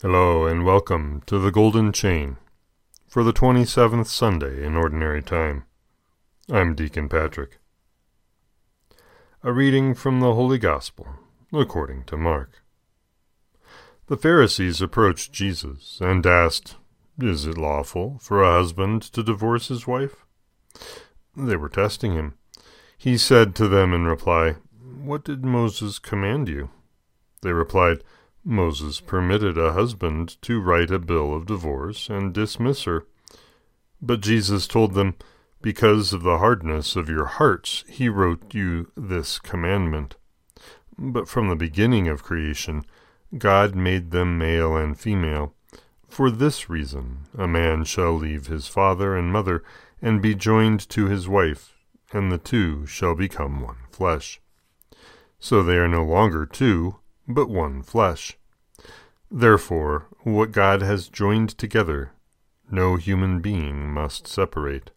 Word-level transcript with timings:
Hello 0.00 0.46
and 0.46 0.64
welcome 0.64 1.24
to 1.26 1.40
the 1.40 1.50
Golden 1.50 1.92
Chain 1.92 2.36
for 3.08 3.24
the 3.24 3.32
27th 3.32 4.06
Sunday 4.06 4.64
in 4.64 4.76
Ordinary 4.76 5.20
Time. 5.20 5.64
I'm 6.48 6.76
Deacon 6.76 7.08
Patrick. 7.08 7.58
A 9.42 9.52
reading 9.52 9.96
from 9.96 10.20
the 10.20 10.34
Holy 10.34 10.56
Gospel 10.56 11.08
according 11.52 12.04
to 12.04 12.16
Mark. 12.16 12.62
The 14.06 14.16
Pharisees 14.16 14.80
approached 14.80 15.32
Jesus 15.32 15.98
and 16.00 16.24
asked, 16.24 16.76
Is 17.20 17.44
it 17.44 17.58
lawful 17.58 18.20
for 18.22 18.40
a 18.40 18.52
husband 18.52 19.02
to 19.02 19.24
divorce 19.24 19.66
his 19.66 19.88
wife? 19.88 20.24
They 21.36 21.56
were 21.56 21.68
testing 21.68 22.12
him. 22.12 22.34
He 22.96 23.18
said 23.18 23.56
to 23.56 23.66
them 23.66 23.92
in 23.92 24.04
reply, 24.04 24.58
What 24.80 25.24
did 25.24 25.44
Moses 25.44 25.98
command 25.98 26.48
you? 26.48 26.70
They 27.42 27.52
replied, 27.52 28.04
Moses 28.44 29.00
permitted 29.00 29.58
a 29.58 29.72
husband 29.72 30.40
to 30.42 30.60
write 30.60 30.90
a 30.90 30.98
bill 30.98 31.34
of 31.34 31.46
divorce 31.46 32.08
and 32.08 32.32
dismiss 32.32 32.84
her. 32.84 33.06
But 34.00 34.20
Jesus 34.20 34.66
told 34.66 34.94
them, 34.94 35.16
Because 35.60 36.12
of 36.12 36.22
the 36.22 36.38
hardness 36.38 36.96
of 36.96 37.08
your 37.08 37.26
hearts, 37.26 37.84
he 37.88 38.08
wrote 38.08 38.54
you 38.54 38.90
this 38.96 39.38
commandment. 39.38 40.16
But 40.96 41.28
from 41.28 41.48
the 41.48 41.56
beginning 41.56 42.08
of 42.08 42.22
creation, 42.22 42.84
God 43.36 43.74
made 43.74 44.10
them 44.10 44.38
male 44.38 44.76
and 44.76 44.98
female. 44.98 45.54
For 46.08 46.30
this 46.30 46.70
reason, 46.70 47.26
a 47.36 47.46
man 47.46 47.84
shall 47.84 48.14
leave 48.14 48.46
his 48.46 48.66
father 48.66 49.16
and 49.16 49.32
mother, 49.32 49.62
and 50.00 50.22
be 50.22 50.34
joined 50.34 50.88
to 50.90 51.06
his 51.06 51.28
wife, 51.28 51.74
and 52.12 52.32
the 52.32 52.38
two 52.38 52.86
shall 52.86 53.14
become 53.14 53.60
one 53.60 53.76
flesh. 53.90 54.40
So 55.38 55.62
they 55.62 55.76
are 55.76 55.88
no 55.88 56.04
longer 56.04 56.46
two, 56.46 56.96
but 57.28 57.48
one 57.48 57.82
flesh. 57.82 58.38
Therefore, 59.30 60.06
what 60.22 60.52
God 60.52 60.80
has 60.80 61.08
joined 61.08 61.50
together, 61.58 62.12
no 62.70 62.96
human 62.96 63.40
being 63.40 63.92
must 63.92 64.26
separate. 64.26 64.90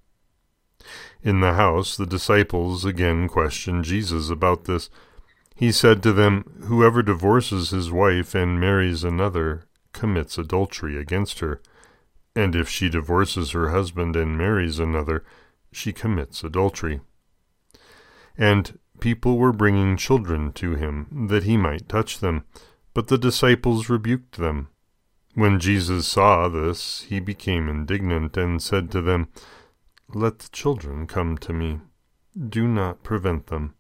In 1.22 1.42
the 1.42 1.54
house, 1.54 1.96
the 1.96 2.06
disciples 2.06 2.86
again 2.86 3.28
questioned 3.28 3.84
Jesus 3.84 4.30
about 4.30 4.64
this. 4.64 4.90
He 5.54 5.72
said 5.72 6.02
to 6.04 6.14
them, 6.14 6.64
Whoever 6.64 7.04
divorces 7.04 7.70
his 7.70 7.92
wife 7.92 8.34
and 8.34 8.60
marries 8.60 9.04
another 9.04 9.66
commits 9.94 10.38
adultery 10.38 10.98
against 10.98 11.40
her, 11.40 11.62
and 12.36 12.56
if 12.56 12.70
she 12.70 12.90
divorces 12.90 13.52
her 13.52 13.70
husband 13.70 14.16
and 14.16 14.38
marries 14.38 14.80
another, 14.80 15.24
she 15.72 15.92
commits 15.92 16.44
adultery. 16.44 17.02
And 18.38 18.80
people 19.02 19.38
were 19.38 19.52
bringing 19.52 19.98
children 19.98 20.54
to 20.54 20.76
him, 20.76 21.28
that 21.28 21.44
he 21.44 21.58
might 21.58 21.90
touch 21.90 22.20
them. 22.20 22.46
But 22.94 23.08
the 23.08 23.18
disciples 23.18 23.90
rebuked 23.90 24.38
them. 24.38 24.70
When 25.34 25.60
Jesus 25.60 26.08
saw 26.08 26.48
this, 26.48 27.02
he 27.04 27.20
became 27.20 27.68
indignant 27.68 28.38
and 28.38 28.62
said 28.62 28.92
to 28.92 29.02
them, 29.02 29.28
Let 30.14 30.40
the 30.40 30.50
children 30.50 31.08
come 31.08 31.38
to 31.40 31.52
me. 31.52 31.80
Do 32.38 32.68
not 32.68 33.04
prevent 33.04 33.48
them, 33.48 33.76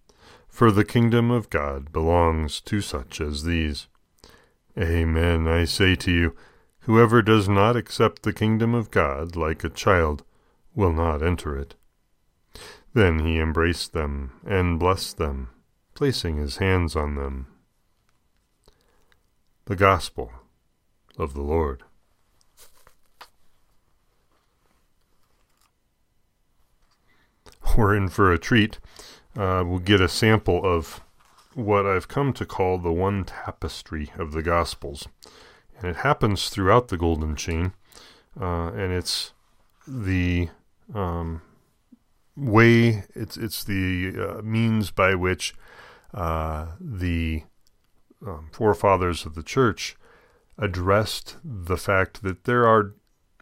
for 0.47 0.71
the 0.71 0.85
kingdom 0.85 1.31
of 1.31 1.49
God 1.49 1.93
belongs 1.93 2.59
to 2.61 2.81
such 2.81 3.21
as 3.21 3.43
these. 3.43 3.87
Amen, 4.77 5.47
I 5.47 5.65
say 5.65 5.95
to 5.95 6.11
you, 6.11 6.35
whoever 6.81 7.21
does 7.21 7.47
not 7.47 7.75
accept 7.75 8.23
the 8.23 8.33
kingdom 8.33 8.73
of 8.73 8.91
God 8.91 9.35
like 9.35 9.63
a 9.63 9.69
child 9.69 10.23
will 10.73 10.93
not 10.93 11.21
enter 11.21 11.57
it. 11.57 11.75
Then 12.93 13.19
he 13.19 13.39
embraced 13.39 13.93
them 13.93 14.33
and 14.45 14.79
blessed 14.79 15.17
them, 15.17 15.49
placing 15.93 16.37
his 16.37 16.57
hands 16.57 16.95
on 16.95 17.15
them 17.15 17.47
the 19.65 19.75
Gospel 19.75 20.31
of 21.17 21.33
the 21.33 21.41
Lord. 21.41 21.83
We're 27.77 27.95
in 27.95 28.09
for 28.09 28.33
a 28.33 28.37
treat. 28.37 28.79
Uh, 29.33 29.63
we'll 29.65 29.79
get 29.79 30.01
a 30.01 30.09
sample 30.09 30.65
of 30.65 30.99
what 31.53 31.85
I've 31.85 32.09
come 32.09 32.33
to 32.33 32.45
call 32.45 32.77
the 32.77 32.91
one 32.91 33.23
tapestry 33.23 34.11
of 34.17 34.33
the 34.33 34.43
Gospels. 34.43 35.07
And 35.77 35.89
it 35.89 35.97
happens 35.97 36.49
throughout 36.49 36.89
the 36.89 36.97
Golden 36.97 37.35
Chain, 37.37 37.73
uh, 38.39 38.71
and 38.73 38.91
it's 38.91 39.31
the 39.87 40.49
um, 40.93 41.41
way, 42.35 43.03
it's, 43.15 43.37
it's 43.37 43.63
the 43.63 44.13
uh, 44.17 44.41
means 44.41 44.91
by 44.91 45.15
which 45.15 45.53
uh, 46.13 46.67
the 46.79 47.43
um, 48.25 48.49
forefathers 48.51 49.25
of 49.25 49.35
the 49.35 49.43
church 49.43 49.95
addressed 50.57 51.37
the 51.43 51.77
fact 51.77 52.21
that 52.23 52.43
there 52.43 52.67
are 52.67 52.93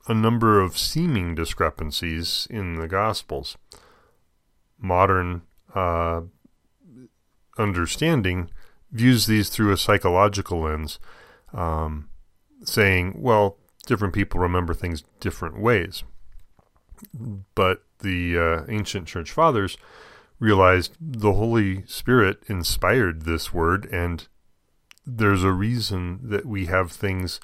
a 0.07 0.13
number 0.13 0.59
of 0.59 0.77
seeming 0.77 1.35
discrepancies 1.35 2.47
in 2.49 2.75
the 2.75 2.87
Gospels. 2.87 3.57
Modern 4.79 5.41
uh, 5.75 6.21
understanding 7.57 8.49
views 8.91 9.27
these 9.27 9.49
through 9.49 9.71
a 9.71 9.77
psychological 9.77 10.61
lens, 10.61 10.99
um, 11.53 12.09
saying, 12.63 13.15
well, 13.21 13.57
different 13.85 14.13
people 14.13 14.39
remember 14.39 14.73
things 14.73 15.03
different 15.19 15.59
ways. 15.59 16.03
But 17.55 17.83
the 18.01 18.37
uh, 18.37 18.65
ancient 18.69 19.07
church 19.07 19.31
fathers 19.31 19.77
realized 20.39 20.95
the 20.99 21.33
Holy 21.33 21.85
Spirit 21.85 22.43
inspired 22.47 23.23
this 23.23 23.53
word 23.53 23.85
and 23.91 24.27
there's 25.05 25.43
a 25.43 25.51
reason 25.51 26.19
that 26.23 26.45
we 26.45 26.67
have 26.67 26.91
things 26.91 27.39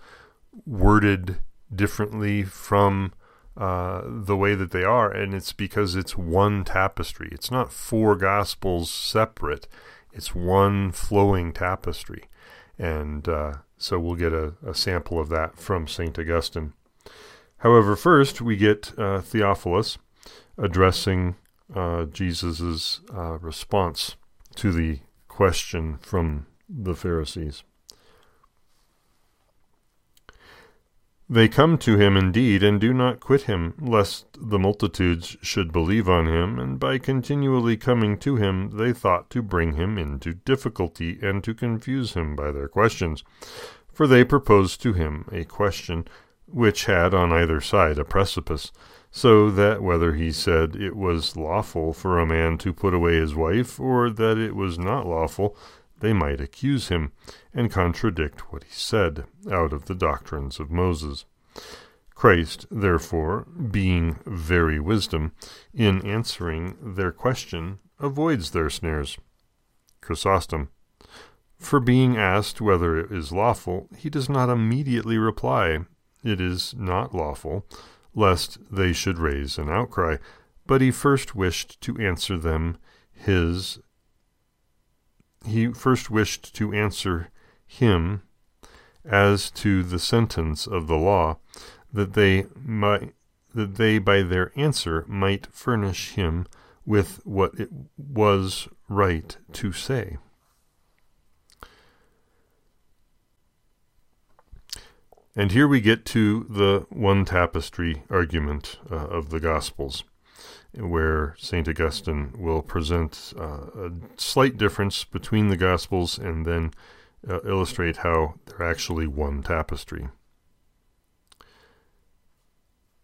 worded 0.66 1.38
differently 1.74 2.44
from 2.44 3.14
uh, 3.58 4.02
the 4.06 4.36
way 4.36 4.54
that 4.54 4.72
they 4.72 4.84
are, 4.84 5.10
and 5.10 5.34
it's 5.34 5.54
because 5.54 5.96
it's 5.96 6.18
one 6.18 6.64
tapestry. 6.64 7.30
It's 7.32 7.50
not 7.50 7.72
four 7.72 8.16
gospels 8.16 8.92
separate, 8.92 9.68
it's 10.12 10.36
one 10.36 10.92
flowing 10.92 11.54
tapestry. 11.54 12.26
And 12.78 13.28
uh, 13.30 13.54
so 13.78 13.98
we'll 14.00 14.16
get 14.16 14.34
a, 14.34 14.54
a, 14.66 14.74
sample 14.74 15.18
of 15.20 15.30
that 15.30 15.58
from 15.58 15.88
St. 15.88 16.20
Augustine. 16.20 16.74
However, 17.60 17.96
first 17.96 18.42
we 18.42 18.58
get 18.58 18.92
uh, 18.98 19.22
Theophylact 19.22 19.98
addressing 20.58 21.36
uh, 21.74 22.06
Jesus' 22.06 23.02
uh, 23.14 23.38
response 23.40 24.16
to 24.56 24.72
the 24.72 25.00
question 25.28 25.98
from 25.98 26.48
the 26.70 26.96
Pharisees. 26.96 27.64
They 31.28 31.48
come 31.48 31.80
to 31.80 31.98
him 31.98 32.16
indeed, 32.16 32.62
and 32.62 32.80
do 32.80 32.94
not 32.94 33.20
quit 33.20 33.44
him, 33.44 33.74
lest 33.82 34.28
the 34.40 34.60
multitudes 34.60 35.36
should 35.42 35.72
believe 35.72 36.08
on 36.08 36.28
him, 36.28 36.60
and 36.60 36.80
by 36.80 37.00
continually 37.00 37.78
coming 37.78 38.20
to 38.20 38.36
him, 38.36 38.78
they 38.78 38.94
thought 38.94 39.32
to 39.32 39.42
bring 39.42 39.74
him 39.74 39.98
into 39.98 40.36
difficulty, 40.36 41.18
and 41.24 41.44
to 41.44 41.56
confuse 41.56 42.14
him 42.14 42.36
by 42.36 42.52
their 42.52 42.68
questions. 42.68 43.24
For 43.92 44.06
they 44.06 44.24
proposed 44.24 44.84
to 44.84 44.94
him 44.94 45.28
a 45.32 45.46
question 45.46 46.08
which 46.48 46.86
had 46.86 47.16
on 47.16 47.34
either 47.34 47.60
side 47.60 47.98
a 47.98 48.06
precipice, 48.06 48.72
so 49.16 49.50
that 49.50 49.82
whether 49.82 50.16
he 50.16 50.30
said 50.30 50.76
it 50.76 50.94
was 50.94 51.38
lawful 51.38 51.94
for 51.94 52.20
a 52.20 52.26
man 52.26 52.58
to 52.58 52.74
put 52.74 52.94
away 52.94 53.16
his 53.16 53.34
wife, 53.34 53.80
or 53.80 54.10
that 54.10 54.38
it 54.38 54.54
was 54.54 54.78
not 54.78 55.08
lawful, 55.08 55.56
they 56.02 56.12
might 56.12 56.42
accuse 56.42 56.90
him 56.90 57.14
and 57.54 57.72
contradict 57.72 58.52
what 58.52 58.66
he 58.66 58.74
said 58.74 59.24
out 59.50 59.72
of 59.72 59.86
the 59.86 59.96
doctrines 59.96 60.60
of 60.60 60.70
Moses. 60.70 61.24
Christ, 62.14 62.66
therefore, 62.70 63.48
being 63.72 64.20
very 64.26 64.82
wisdom, 64.82 65.32
in 65.74 66.06
answering 66.06 66.76
their 66.82 67.14
question, 67.14 67.80
avoids 67.98 68.52
their 68.52 68.70
snares. 68.70 69.18
Chrysostom. 70.02 70.68
For 71.58 71.80
being 71.80 72.18
asked 72.18 72.60
whether 72.60 73.00
it 73.00 73.14
is 73.14 73.32
lawful, 73.32 73.88
he 73.96 74.10
does 74.10 74.28
not 74.28 74.50
immediately 74.50 75.18
reply, 75.18 75.86
It 76.22 76.42
is 76.42 76.74
not 76.78 77.16
lawful, 77.16 77.66
lest 78.16 78.58
they 78.72 78.94
should 78.94 79.20
raise 79.20 79.58
an 79.58 79.70
outcry, 79.70 80.18
but 80.66 80.82
he 80.82 80.90
first 80.90 81.36
wished 81.36 81.80
to 81.82 81.98
answer 81.98 82.38
them 82.38 82.78
his 83.12 83.80
he 85.46 85.68
first 85.68 86.10
wished 86.10 86.56
to 86.56 86.74
answer 86.74 87.30
him 87.68 88.24
as 89.04 89.52
to 89.52 89.84
the 89.84 90.00
sentence 90.00 90.66
of 90.66 90.88
the 90.88 90.98
law, 90.98 91.38
that 91.94 92.14
they 92.14 92.48
might 92.56 93.14
that 93.54 93.76
they 93.76 94.00
by 94.00 94.22
their 94.22 94.52
answer 94.56 95.06
might 95.08 95.48
furnish 95.48 96.12
him 96.12 96.46
with 96.86 97.22
what 97.26 97.58
it 97.60 97.70
was 97.98 98.68
right 98.90 99.38
to 99.54 99.72
say. 99.72 100.18
And 105.36 105.52
here 105.52 105.68
we 105.68 105.82
get 105.82 106.06
to 106.06 106.46
the 106.50 106.86
one 106.90 107.26
tapestry 107.26 108.04
argument 108.10 108.80
uh, 108.90 108.96
of 108.96 109.32
the 109.32 109.42
Gospels, 109.42 110.06
where 110.74 111.36
St. 111.38 111.68
Augustine 111.68 112.34
will 112.38 112.62
present 112.62 113.34
uh, 113.38 113.68
a 113.76 113.92
slight 114.16 114.58
difference 114.58 115.04
between 115.04 115.50
the 115.50 115.58
Gospels 115.58 116.18
and 116.18 116.46
then 116.46 116.72
uh, 117.28 117.42
illustrate 117.44 117.98
how 117.98 118.36
they're 118.46 118.66
actually 118.66 119.08
one 119.08 119.44
tapestry. 119.44 120.08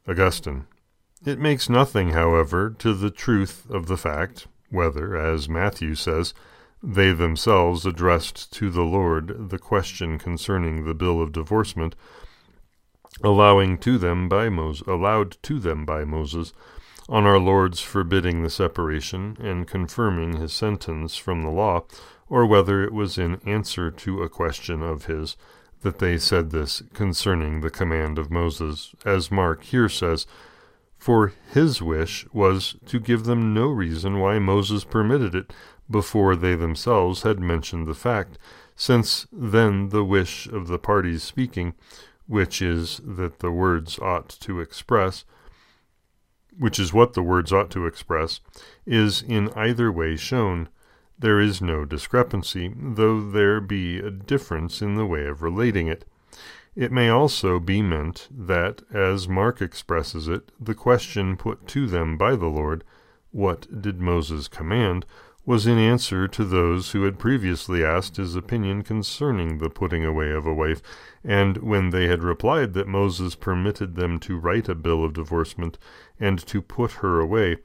Augustine. 0.07 0.67
It 1.25 1.37
makes 1.37 1.69
nothing, 1.69 2.11
however, 2.11 2.69
to 2.79 2.93
the 2.93 3.11
truth 3.11 3.69
of 3.69 3.87
the 3.87 3.97
fact 3.97 4.47
whether, 4.69 5.17
as 5.17 5.49
Matthew 5.49 5.95
says, 5.95 6.33
they 6.83 7.11
themselves 7.11 7.85
addressed 7.85 8.51
to 8.53 8.69
the 8.69 8.83
Lord 8.83 9.49
the 9.49 9.59
question 9.59 10.17
concerning 10.17 10.83
the 10.83 10.93
bill 10.95 11.21
of 11.21 11.31
divorcement, 11.31 11.95
allowing 13.23 13.77
to 13.79 13.97
them 13.97 14.27
by 14.27 14.49
Moses, 14.49 14.87
allowed 14.87 15.37
to 15.43 15.59
them 15.59 15.85
by 15.85 16.03
Moses, 16.03 16.53
on 17.07 17.25
our 17.25 17.39
Lord's 17.39 17.81
forbidding 17.81 18.41
the 18.41 18.49
separation 18.49 19.37
and 19.39 19.67
confirming 19.67 20.37
his 20.37 20.53
sentence 20.53 21.17
from 21.17 21.41
the 21.41 21.49
law, 21.49 21.83
or 22.29 22.45
whether 22.45 22.81
it 22.83 22.93
was 22.93 23.17
in 23.17 23.41
answer 23.45 23.91
to 23.91 24.23
a 24.23 24.29
question 24.29 24.81
of 24.81 25.05
his 25.05 25.35
that 25.81 25.99
they 25.99 26.17
said 26.17 26.51
this 26.51 26.81
concerning 26.93 27.61
the 27.61 27.69
command 27.69 28.17
of 28.17 28.31
Moses, 28.31 28.95
as 29.03 29.31
Mark 29.31 29.63
here 29.63 29.89
says, 29.89 30.25
for 30.97 31.33
his 31.51 31.81
wish 31.81 32.27
was 32.31 32.75
to 32.85 32.99
give 32.99 33.23
them 33.23 33.53
no 33.53 33.67
reason 33.67 34.19
why 34.19 34.37
Moses 34.37 34.83
permitted 34.83 35.33
it 35.33 35.51
before 35.91 36.35
they 36.35 36.55
themselves 36.55 37.23
had 37.23 37.39
mentioned 37.39 37.87
the 37.87 37.93
fact, 37.93 38.37
since 38.75 39.27
then 39.31 39.89
the 39.89 40.03
wish 40.03 40.47
of 40.47 40.67
the 40.67 40.79
parties 40.79 41.21
speaking, 41.21 41.73
which 42.27 42.61
is 42.61 43.01
that 43.03 43.39
the 43.39 43.51
words 43.51 43.99
ought 43.99 44.29
to 44.29 44.59
express, 44.59 45.25
which 46.57 46.79
is 46.79 46.93
what 46.93 47.13
the 47.13 47.23
words 47.23 47.51
ought 47.51 47.69
to 47.71 47.85
express, 47.85 48.39
is 48.85 49.21
in 49.21 49.49
either 49.49 49.91
way 49.91 50.15
shown. 50.15 50.69
There 51.19 51.39
is 51.39 51.61
no 51.61 51.85
discrepancy, 51.85 52.73
though 52.75 53.21
there 53.21 53.61
be 53.61 53.99
a 53.99 54.09
difference 54.09 54.81
in 54.81 54.95
the 54.95 55.05
way 55.05 55.25
of 55.25 55.41
relating 55.41 55.87
it. 55.87 56.05
It 56.75 56.91
may 56.91 57.09
also 57.09 57.59
be 57.59 57.81
meant 57.81 58.29
that, 58.31 58.81
as 58.93 59.27
Mark 59.27 59.61
expresses 59.61 60.27
it, 60.27 60.51
the 60.59 60.73
question 60.73 61.35
put 61.35 61.67
to 61.67 61.85
them 61.85 62.17
by 62.17 62.35
the 62.35 62.47
Lord, 62.47 62.83
What 63.31 63.81
did 63.81 63.99
Moses 63.99 64.47
command? 64.47 65.05
Was 65.45 65.65
in 65.65 65.77
answer 65.77 66.27
to 66.27 66.45
those 66.45 66.91
who 66.91 67.03
had 67.03 67.17
previously 67.17 67.83
asked 67.83 68.17
his 68.17 68.35
opinion 68.35 68.83
concerning 68.83 69.57
the 69.57 69.69
putting 69.69 70.05
away 70.05 70.31
of 70.31 70.45
a 70.45 70.53
wife, 70.53 70.81
and 71.23 71.57
when 71.57 71.89
they 71.89 72.07
had 72.07 72.23
replied 72.23 72.73
that 72.73 72.87
Moses 72.87 73.35
permitted 73.35 73.95
them 73.95 74.19
to 74.19 74.37
write 74.37 74.69
a 74.69 74.75
bill 74.75 75.03
of 75.03 75.13
divorcement 75.13 75.77
and 76.19 76.39
to 76.45 76.61
put 76.61 76.91
her 76.93 77.19
away, 77.19 77.57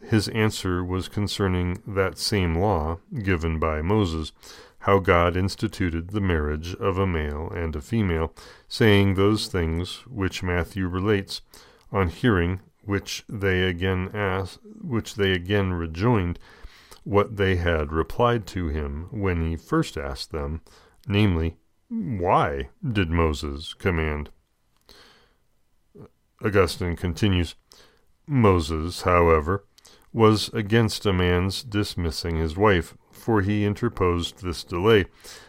his 0.00 0.28
answer 0.28 0.84
was 0.84 1.08
concerning 1.08 1.82
that 1.86 2.18
same 2.18 2.54
law 2.54 2.98
given 3.22 3.58
by 3.58 3.82
Moses 3.82 4.32
how 4.80 4.98
God 4.98 5.36
instituted 5.36 6.10
the 6.10 6.20
marriage 6.20 6.74
of 6.76 6.98
a 6.98 7.06
male 7.06 7.50
and 7.50 7.74
a 7.74 7.80
female, 7.80 8.32
saying 8.68 9.14
those 9.14 9.48
things 9.48 10.04
which 10.06 10.42
Matthew 10.42 10.86
relates, 10.86 11.42
on 11.92 12.08
hearing 12.08 12.60
which 12.84 13.24
they 13.28 13.64
again 13.64 14.10
asked, 14.14 14.60
which 14.80 15.16
they 15.16 15.32
again 15.32 15.72
rejoined, 15.74 16.38
what 17.08 17.38
they 17.38 17.56
had 17.56 17.90
replied 17.90 18.46
to 18.46 18.68
him 18.68 19.08
when 19.10 19.40
he 19.40 19.56
first 19.56 19.96
asked 19.96 20.30
them, 20.30 20.60
namely, 21.06 21.56
Why 21.88 22.68
did 22.86 23.08
Moses 23.08 23.72
command? 23.72 24.28
Augustine 26.44 26.96
continues, 26.96 27.54
Moses, 28.26 29.02
however, 29.02 29.64
was 30.12 30.50
against 30.50 31.06
a 31.06 31.12
man's 31.14 31.62
dismissing 31.64 32.36
his 32.36 32.58
wife, 32.58 32.94
for 33.10 33.40
he 33.40 33.64
interposed 33.64 34.42
this 34.42 34.62
delay, 34.62 35.06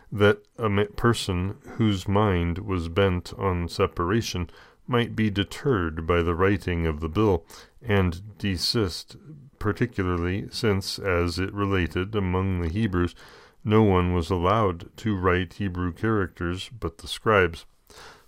that 0.09 0.41
a 0.57 0.85
person 0.95 1.57
whose 1.75 2.07
mind 2.07 2.59
was 2.59 2.87
bent 2.87 3.33
on 3.37 3.67
separation 3.67 4.49
might 4.87 5.13
be 5.13 5.29
deterred 5.29 6.07
by 6.07 6.21
the 6.21 6.35
writing 6.35 6.87
of 6.87 7.01
the 7.01 7.09
bill, 7.09 7.45
and 7.81 8.37
desist, 8.37 9.17
particularly 9.59 10.47
since, 10.51 10.97
as 10.97 11.37
it 11.37 11.53
related 11.53 12.15
among 12.15 12.61
the 12.61 12.69
Hebrews, 12.69 13.13
no 13.63 13.83
one 13.83 14.13
was 14.13 14.29
allowed 14.29 14.95
to 14.97 15.15
write 15.15 15.53
Hebrew 15.53 15.91
characters 15.91 16.69
but 16.79 16.99
the 16.99 17.07
scribes. 17.07 17.65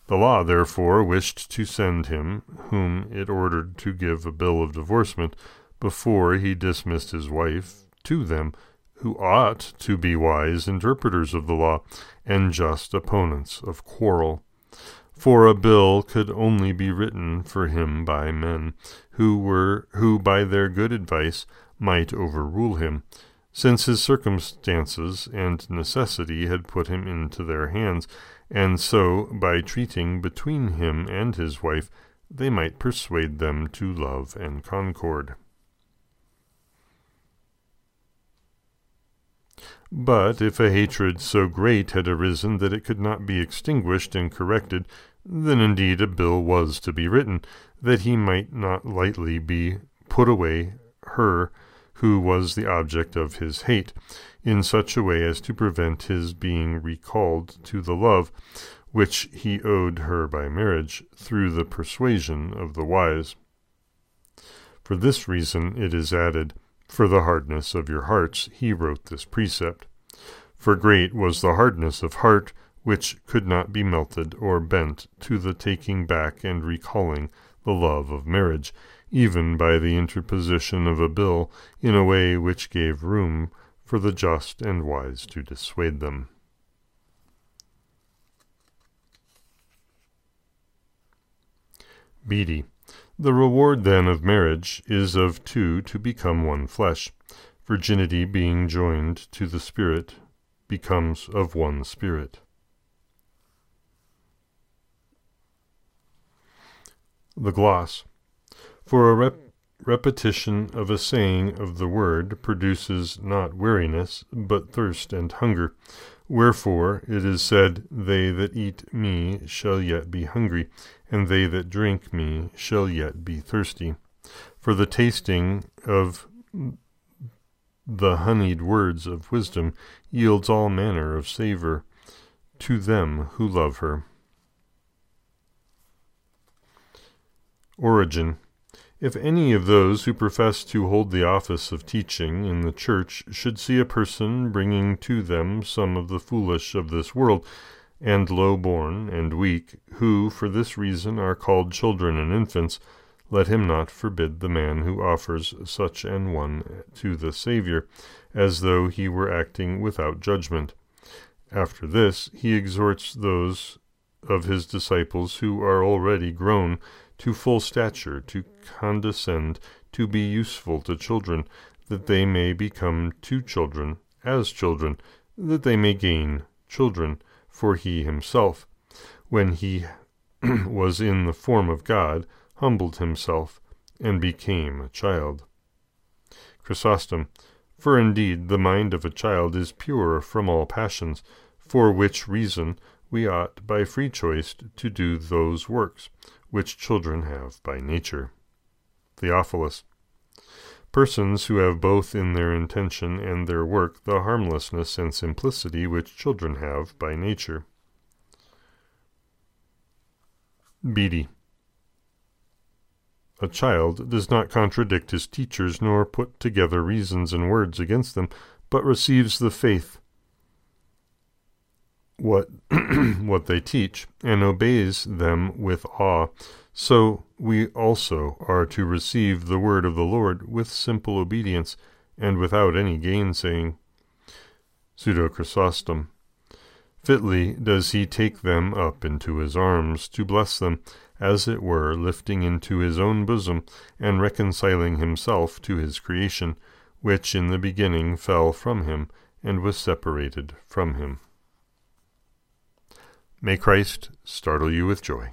The 0.08 0.18
law, 0.18 0.44
therefore, 0.44 1.04
wished 1.04 1.50
to 1.52 1.64
send 1.64 2.08
him, 2.08 2.44
whom 2.70 3.08
it 3.12 3.30
ordered 3.30 3.78
to 3.80 3.94
give 3.94 4.26
a 4.26 4.32
bill 4.32 4.62
of 4.62 4.74
divorcement, 4.74 5.36
before 5.80 6.36
he 6.36 6.54
dismissed 6.54 7.12
his 7.12 7.30
wife, 7.30 7.86
to 8.04 8.26
them, 8.26 8.54
who 8.96 9.18
ought 9.18 9.74
to 9.80 9.98
be 9.98 10.16
wise 10.16 10.68
interpreters 10.68 11.34
of 11.34 11.48
the 11.48 11.54
law 11.54 11.82
and 12.26 12.52
just 12.52 12.94
opponents 12.94 13.62
of 13.64 13.84
quarrel. 13.84 14.44
For 15.22 15.46
a 15.46 15.54
bill 15.54 16.02
could 16.02 16.32
only 16.32 16.72
be 16.72 16.90
written 16.90 17.44
for 17.44 17.68
him 17.68 18.04
by 18.04 18.32
men 18.32 18.74
who 19.12 19.38
were 19.38 19.88
who 19.92 20.18
by 20.18 20.44
their 20.46 20.68
good 20.68 20.92
advice 20.92 21.46
might 21.78 22.12
overrule 22.12 22.78
him, 22.78 23.04
since 23.52 23.86
his 23.86 24.02
circumstances 24.02 25.30
and 25.32 25.70
necessity 25.70 26.48
had 26.48 26.68
put 26.68 26.88
him 26.88 27.08
into 27.08 27.44
their 27.44 27.68
hands, 27.68 28.08
and 28.50 28.80
so 28.80 29.30
by 29.34 29.62
treating 29.62 30.22
between 30.22 30.70
him 30.70 31.08
and 31.08 31.36
his 31.36 31.62
wife 31.62 31.92
they 32.32 32.50
might 32.50 32.80
persuade 32.80 33.38
them 33.38 33.68
to 33.68 33.94
love 33.94 34.36
and 34.36 34.64
concord. 34.64 35.36
But 39.92 40.42
if 40.42 40.58
a 40.60 40.72
hatred 40.72 41.20
so 41.20 41.50
great 41.50 41.92
had 41.92 42.08
arisen 42.08 42.60
that 42.60 42.72
it 42.72 42.86
could 42.86 43.00
not 43.00 43.26
be 43.26 43.42
extinguished 43.42 44.16
and 44.16 44.32
corrected, 44.32 44.88
then 45.26 45.60
indeed 45.60 46.02
a 46.02 46.08
bill 46.08 46.42
was 46.42 46.80
to 46.80 46.94
be 46.94 47.08
written, 47.08 47.42
that 47.82 48.02
he 48.02 48.16
might 48.16 48.54
not 48.54 48.86
lightly 48.86 49.40
be 49.40 49.78
put 50.10 50.28
away 50.28 50.74
her 51.04 51.52
who 51.96 52.20
was 52.20 52.56
the 52.56 52.68
object 52.68 53.16
of 53.16 53.36
his 53.36 53.64
hate, 53.64 53.94
in 54.44 54.64
such 54.64 54.98
a 54.98 55.04
way 55.04 55.24
as 55.24 55.40
to 55.40 55.54
prevent 55.54 56.04
his 56.04 56.34
being 56.34 56.82
recalled 56.82 57.64
to 57.64 57.82
the 57.82 57.96
love 57.96 58.32
which 58.92 59.30
he 59.32 59.62
owed 59.62 60.00
her 60.00 60.28
by 60.28 60.50
marriage, 60.50 61.04
through 61.16 61.52
the 61.52 61.64
persuasion 61.64 62.54
of 62.58 62.74
the 62.74 62.84
wise. 62.84 63.36
For 64.84 64.96
this 64.96 65.28
reason 65.28 65.82
it 65.82 65.94
is 65.94 66.12
added, 66.12 66.54
for 66.88 67.08
the 67.08 67.22
hardness 67.22 67.74
of 67.76 67.88
your 67.88 68.04
hearts 68.04 68.50
he 68.52 68.74
wrote 68.74 69.06
this 69.06 69.24
precept. 69.24 69.86
For 70.58 70.76
great 70.76 71.14
was 71.14 71.42
the 71.42 71.56
hardness 71.56 72.04
of 72.04 72.16
heart 72.16 72.52
which 72.84 73.18
could 73.26 73.48
not 73.48 73.72
be 73.72 73.84
melted 73.84 74.34
or 74.40 74.60
bent 74.60 75.08
to 75.20 75.38
the 75.38 75.54
taking 75.54 76.06
back 76.06 76.44
and 76.44 76.64
recalling 76.64 77.30
the 77.64 77.72
love 77.72 78.10
of 78.12 78.26
marriage, 78.26 78.74
even 79.12 79.58
by 79.58 79.78
the 79.78 79.96
interposition 79.96 80.88
of 80.88 81.00
a 81.00 81.10
bill 81.10 81.52
in 81.82 81.96
a 81.96 82.04
way 82.04 82.38
which 82.38 82.70
gave 82.70 83.04
room 83.04 83.52
for 83.84 84.00
the 84.00 84.12
just 84.12 84.62
and 84.62 84.84
wise 84.84 85.26
to 85.26 85.44
dissuade 85.44 86.00
them. 86.00 86.30
Bede. 92.28 92.66
The 93.18 93.34
reward 93.34 93.84
then 93.84 94.08
of 94.08 94.24
marriage 94.24 94.82
is 94.88 95.16
of 95.16 95.44
two 95.44 95.82
to 95.84 96.00
become 96.00 96.46
one 96.46 96.68
flesh, 96.68 97.12
virginity 97.66 98.26
being 98.26 98.68
joined 98.68 99.32
to 99.34 99.46
the 99.46 99.60
Spirit 99.60 100.16
becomes 100.68 101.30
of 101.30 101.54
one 101.54 101.84
Spirit. 101.84 102.40
The 107.38 107.52
gloss. 107.52 108.04
For 108.86 109.10
a 109.10 109.16
rep 109.16 109.38
repetition 109.84 110.70
of 110.74 110.90
a 110.90 110.98
saying 110.98 111.60
of 111.60 111.78
the 111.78 111.88
word 111.88 112.42
produces 112.42 113.20
not 113.22 113.56
weariness, 113.56 114.24
but 114.32 114.72
thirst 114.72 115.12
and 115.12 115.32
hunger. 115.32 115.74
Wherefore 116.28 117.04
it 117.08 117.26
is 117.26 117.42
said, 117.42 117.88
They 117.90 118.32
that 118.32 118.56
eat 118.56 118.94
me 118.94 119.42
shall 119.48 119.82
yet 119.82 120.12
be 120.12 120.26
hungry, 120.26 120.70
and 121.12 121.28
they 121.28 121.46
that 121.48 121.70
drink 121.70 122.14
me 122.14 122.52
shall 122.56 122.88
yet 122.88 123.26
be 123.26 123.40
thirsty. 123.40 123.96
For 124.60 124.74
the 124.74 124.86
tasting 124.86 125.66
of 125.86 126.28
the 127.88 128.18
honeyed 128.18 128.62
words 128.62 129.08
of 129.08 129.32
wisdom 129.32 129.74
yields 130.12 130.48
all 130.48 130.70
manner 130.70 131.18
of 131.18 131.28
savour 131.28 131.84
to 132.60 132.80
them 132.80 133.26
who 133.34 133.48
love 133.48 133.78
her. 133.78 134.06
Origen. 137.78 138.38
If 139.00 139.16
any 139.16 139.54
of 139.54 139.66
those 139.66 140.04
who 140.04 140.14
profess 140.14 140.64
to 140.66 140.88
hold 140.88 141.10
the 141.10 141.26
office 141.26 141.72
of 141.72 141.86
teaching 141.86 142.46
in 142.46 142.62
the 142.62 142.72
church 142.72 143.24
should 143.32 143.58
see 143.58 143.80
a 143.80 143.86
person 143.86 144.52
bringing 144.52 144.98
to 144.98 145.24
them 145.24 145.64
some 145.64 145.98
of 145.98 146.08
the 146.08 146.20
foolish 146.20 146.76
of 146.76 146.90
this 146.90 147.16
world, 147.16 147.46
and 148.00 148.30
low 148.30 148.58
born 148.58 149.10
and 149.10 149.34
weak, 149.34 149.76
who 149.94 150.30
for 150.30 150.50
this 150.50 150.78
reason 150.78 151.18
are 151.18 151.36
called 151.36 151.72
children 151.72 152.18
and 152.18 152.32
infants, 152.32 152.80
let 153.32 153.48
him 153.48 153.66
not 153.66 153.90
forbid 153.90 154.40
the 154.40 154.50
man 154.50 154.82
who 154.82 155.02
offers 155.02 155.56
such 155.64 156.04
an 156.04 156.34
one 156.34 156.84
to 156.96 157.16
the 157.16 157.32
Saviour, 157.32 157.88
as 158.34 158.62
though 158.62 158.88
he 158.88 159.08
were 159.08 159.32
acting 159.34 159.82
without 159.82 160.20
judgment. 160.20 160.74
After 161.52 161.88
this, 161.88 162.30
he 162.34 162.54
exhorts 162.54 163.14
those 163.14 163.80
of 164.28 164.46
his 164.46 164.66
disciples 164.66 165.38
who 165.38 165.64
are 165.64 165.84
already 165.84 166.32
grown 166.32 166.78
to 167.22 167.36
full 167.36 167.60
stature, 167.60 168.20
to 168.20 168.44
condescend, 168.66 169.60
to 169.92 170.08
be 170.08 170.22
useful 170.22 170.82
to 170.82 170.98
children, 170.98 171.48
that 171.88 172.08
they 172.08 172.26
may 172.26 172.52
become 172.52 173.14
to 173.22 173.44
children 173.44 173.98
as 174.24 174.50
children, 174.50 175.00
that 175.38 175.62
they 175.62 175.76
may 175.76 175.94
gain 175.94 176.42
children, 176.68 177.22
for 177.48 177.76
he 177.76 178.04
himself, 178.04 178.66
when 179.30 179.52
he 179.52 179.86
was 180.66 181.00
in 181.00 181.28
the 181.28 181.34
form 181.34 181.70
of 181.70 181.84
God, 181.84 182.26
humbled 182.56 182.96
himself, 182.96 183.62
and 184.00 184.20
became 184.20 184.82
a 184.82 184.90
child. 184.90 185.44
Chrysostom, 186.64 187.28
For 187.78 188.00
indeed 188.00 188.48
the 188.48 188.58
mind 188.58 188.96
of 188.96 189.06
a 189.06 189.12
child 189.12 189.56
is 189.56 189.72
pure 189.72 190.22
from 190.22 190.50
all 190.50 190.66
passions, 190.66 191.22
for 191.60 191.92
which 191.92 192.28
reason 192.28 192.80
we 193.12 193.28
ought 193.28 193.68
by 193.68 193.84
free 193.84 194.10
choice 194.10 194.56
to 194.76 194.90
do 194.90 195.20
those 195.20 195.70
works 195.70 196.10
which 196.52 196.78
children 196.78 197.24
have 197.24 197.62
by 197.64 197.80
nature. 197.80 198.32
Theophylact. 199.18 199.84
Persons 200.92 201.46
who 201.46 201.56
have 201.56 201.80
both 201.80 202.14
in 202.14 202.34
their 202.34 202.54
intention 202.54 203.18
and 203.18 203.48
their 203.48 203.66
work 203.66 204.04
the 204.04 204.22
harmlessness 204.22 204.98
and 204.98 205.14
simplicity 205.14 205.88
which 205.88 206.18
children 206.18 206.56
have 206.56 206.98
by 207.00 207.16
nature. 207.16 207.66
Bede. 210.84 211.30
A 213.40 213.48
child 213.48 214.10
does 214.10 214.30
not 214.30 214.50
contradict 214.50 215.12
his 215.12 215.28
teachers, 215.28 215.82
nor 215.82 216.06
put 216.06 216.40
together 216.40 216.84
reasons 216.84 217.32
and 217.34 217.50
words 217.50 217.80
against 217.80 218.14
them, 218.14 218.28
but 218.70 218.84
receives 218.84 219.40
the 219.40 219.50
faith 219.50 220.01
what 222.22 222.48
what 223.22 223.46
they 223.48 223.60
teach 223.60 224.08
and 224.24 224.44
obeys 224.44 225.06
them 225.06 225.60
with 225.60 225.86
awe 226.00 226.28
so 226.74 227.24
we 227.38 227.68
also 227.68 228.38
are 228.48 228.66
to 228.66 228.86
receive 228.86 229.48
the 229.48 229.60
word 229.60 229.86
of 229.86 229.96
the 229.96 230.04
Lord 230.04 230.50
with 230.50 230.70
simple 230.70 231.18
obedience 231.18 231.76
and 232.18 232.38
without 232.38 232.78
any 232.78 232.98
gainsaying. 232.98 233.78
Pseudo 234.96 235.28
Chrysostom. 235.28 236.10
Fitly 237.04 237.54
does 237.54 237.92
he 237.92 238.06
take 238.06 238.42
them 238.42 238.74
up 238.74 239.04
into 239.04 239.38
his 239.38 239.58
arms, 239.58 240.08
to 240.10 240.24
bless 240.24 240.60
them, 240.60 240.80
as 241.20 241.48
it 241.48 241.64
were, 241.64 241.96
lifting 241.96 242.44
into 242.44 242.78
his 242.78 243.00
own 243.00 243.26
bosom, 243.26 243.64
and 244.00 244.22
reconciling 244.22 244.98
himself 244.98 245.62
to 245.64 245.78
his 245.78 246.00
creation, 246.00 246.58
which 247.02 247.34
in 247.34 247.48
the 247.48 247.58
beginning 247.58 248.16
fell 248.16 248.54
from 248.54 248.86
him, 248.86 249.10
and 249.44 249.62
was 249.62 249.78
separated 249.78 250.54
from 250.68 250.94
him. 250.94 251.20
May 253.44 253.58
Christ 253.58 254.12
startle 254.24 254.72
you 254.72 254.86
with 254.86 255.02
joy. 255.02 255.32